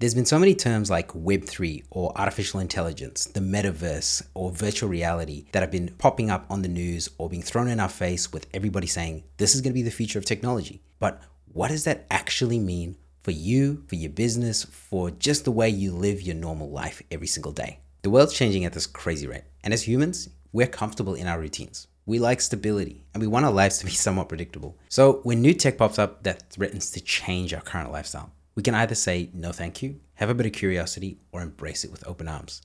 [0.00, 5.46] There's been so many terms like Web3 or artificial intelligence, the metaverse, or virtual reality
[5.50, 8.46] that have been popping up on the news or being thrown in our face with
[8.54, 10.82] everybody saying this is going to be the future of technology.
[11.00, 11.20] But
[11.52, 15.90] what does that actually mean for you, for your business, for just the way you
[15.90, 17.80] live your normal life every single day?
[18.02, 19.42] The world's changing at this crazy rate.
[19.64, 21.88] And as humans, we're comfortable in our routines.
[22.06, 24.78] We like stability and we want our lives to be somewhat predictable.
[24.88, 28.74] So when new tech pops up that threatens to change our current lifestyle, we can
[28.74, 32.26] either say no thank you, have a bit of curiosity, or embrace it with open
[32.26, 32.60] arms.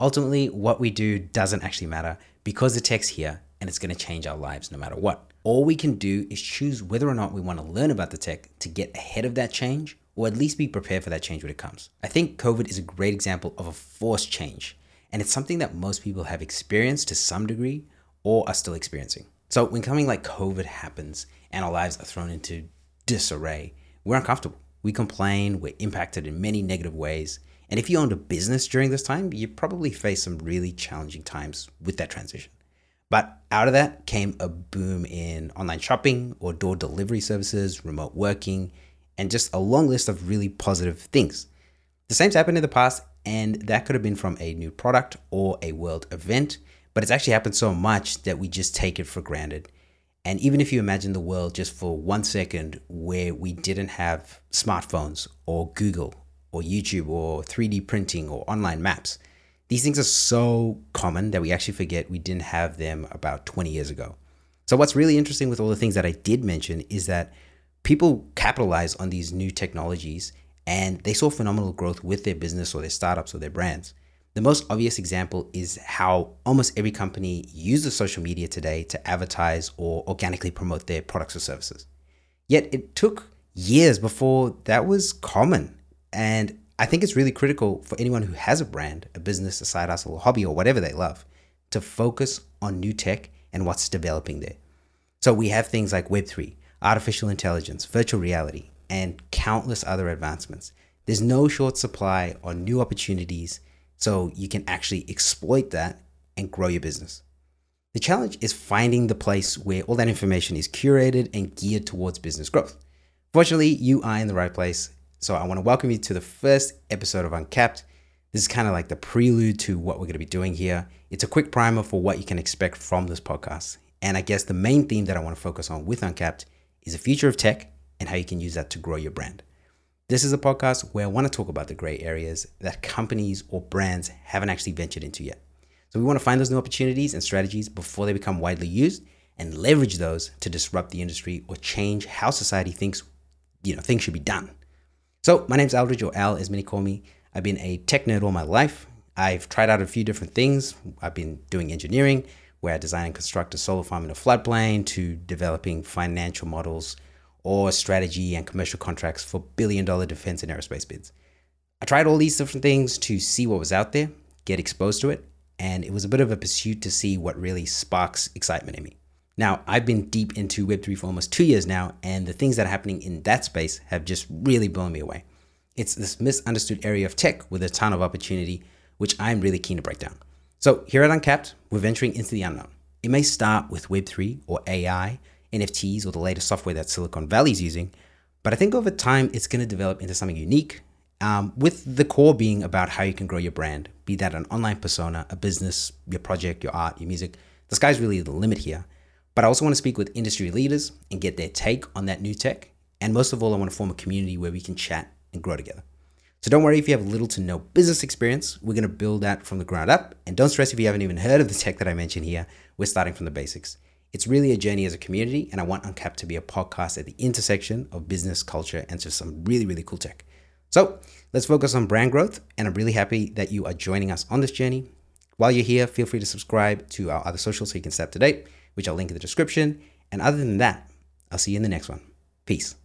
[0.00, 4.06] Ultimately, what we do doesn't actually matter because the tech's here and it's going to
[4.06, 5.30] change our lives no matter what.
[5.42, 8.16] All we can do is choose whether or not we want to learn about the
[8.16, 11.42] tech to get ahead of that change or at least be prepared for that change
[11.42, 11.90] when it comes.
[12.02, 14.78] I think COVID is a great example of a forced change,
[15.12, 17.84] and it's something that most people have experienced to some degree
[18.22, 19.26] or are still experiencing.
[19.50, 22.66] So when something like COVID happens and our lives are thrown into
[23.04, 23.74] disarray,
[24.04, 24.56] we're uncomfortable.
[24.84, 27.40] We complain, we're impacted in many negative ways.
[27.70, 31.22] And if you owned a business during this time, you probably faced some really challenging
[31.22, 32.52] times with that transition.
[33.08, 38.14] But out of that came a boom in online shopping or door delivery services, remote
[38.14, 38.72] working,
[39.16, 41.46] and just a long list of really positive things.
[42.08, 45.16] The same's happened in the past, and that could have been from a new product
[45.30, 46.58] or a world event,
[46.92, 49.70] but it's actually happened so much that we just take it for granted.
[50.24, 54.40] And even if you imagine the world just for one second where we didn't have
[54.50, 56.14] smartphones or Google
[56.50, 59.18] or YouTube or 3D printing or online maps,
[59.68, 63.70] these things are so common that we actually forget we didn't have them about 20
[63.70, 64.16] years ago.
[64.66, 67.32] So, what's really interesting with all the things that I did mention is that
[67.82, 70.32] people capitalize on these new technologies
[70.66, 73.92] and they saw phenomenal growth with their business or their startups or their brands.
[74.34, 79.70] The most obvious example is how almost every company uses social media today to advertise
[79.76, 81.86] or organically promote their products or services.
[82.48, 85.78] Yet it took years before that was common.
[86.12, 89.64] And I think it's really critical for anyone who has a brand, a business, a
[89.64, 91.24] side hustle, a hobby, or whatever they love
[91.70, 94.56] to focus on new tech and what's developing there.
[95.22, 100.72] So we have things like Web3, artificial intelligence, virtual reality, and countless other advancements.
[101.06, 103.60] There's no short supply on new opportunities
[103.96, 106.00] so you can actually exploit that
[106.36, 107.22] and grow your business.
[107.94, 112.18] The challenge is finding the place where all that information is curated and geared towards
[112.18, 112.76] business growth.
[113.32, 114.90] Fortunately, you are in the right place.
[115.20, 117.84] So I want to welcome you to the first episode of Uncapped.
[118.32, 120.88] This is kind of like the prelude to what we're going to be doing here.
[121.10, 123.76] It's a quick primer for what you can expect from this podcast.
[124.02, 126.46] And I guess the main theme that I want to focus on with Uncapped
[126.82, 129.44] is the future of tech and how you can use that to grow your brand.
[130.06, 133.42] This is a podcast where I want to talk about the gray areas that companies
[133.48, 135.40] or brands haven't actually ventured into yet.
[135.88, 139.02] So we want to find those new opportunities and strategies before they become widely used
[139.38, 143.02] and leverage those to disrupt the industry or change how society thinks,
[143.62, 144.50] you know, things should be done.
[145.22, 147.02] So my name's Aldridge, or Al as many call me.
[147.34, 148.86] I've been a tech nerd all my life.
[149.16, 150.74] I've tried out a few different things.
[151.00, 152.26] I've been doing engineering,
[152.60, 156.96] where I design and construct a solar farm in a floodplain, to developing financial models
[157.44, 161.12] or strategy and commercial contracts for billion dollar defense and aerospace bids.
[161.80, 164.10] I tried all these different things to see what was out there,
[164.44, 165.24] get exposed to it,
[165.58, 168.82] and it was a bit of a pursuit to see what really sparks excitement in
[168.82, 168.96] me.
[169.36, 172.66] Now, I've been deep into Web3 for almost two years now, and the things that
[172.66, 175.24] are happening in that space have just really blown me away.
[175.76, 178.62] It's this misunderstood area of tech with a ton of opportunity,
[178.98, 180.16] which I'm really keen to break down.
[180.60, 182.68] So, here at Uncapped, we're venturing into the unknown.
[183.02, 185.18] It may start with Web3 or AI,
[185.54, 187.92] NFTs or the latest software that Silicon Valley is using.
[188.42, 190.82] But I think over time, it's going to develop into something unique,
[191.20, 194.46] um, with the core being about how you can grow your brand, be that an
[194.50, 197.36] online persona, a business, your project, your art, your music.
[197.68, 198.84] The sky's really the limit here.
[199.34, 202.20] But I also want to speak with industry leaders and get their take on that
[202.20, 202.70] new tech.
[203.00, 205.42] And most of all, I want to form a community where we can chat and
[205.42, 205.82] grow together.
[206.42, 208.60] So don't worry if you have little to no business experience.
[208.60, 210.14] We're going to build that from the ground up.
[210.26, 212.46] And don't stress if you haven't even heard of the tech that I mentioned here.
[212.76, 213.78] We're starting from the basics.
[214.14, 216.96] It's really a journey as a community, and I want Uncapped to be a podcast
[216.98, 220.24] at the intersection of business, culture, and just some really, really cool tech.
[220.70, 221.00] So
[221.32, 224.40] let's focus on brand growth, and I'm really happy that you are joining us on
[224.40, 224.88] this journey.
[225.36, 228.04] While you're here, feel free to subscribe to our other socials so you can stay
[228.04, 229.82] up to date, which I'll link in the description.
[230.12, 230.88] And other than that,
[231.32, 232.00] I'll see you in the next one.
[232.46, 232.76] Peace.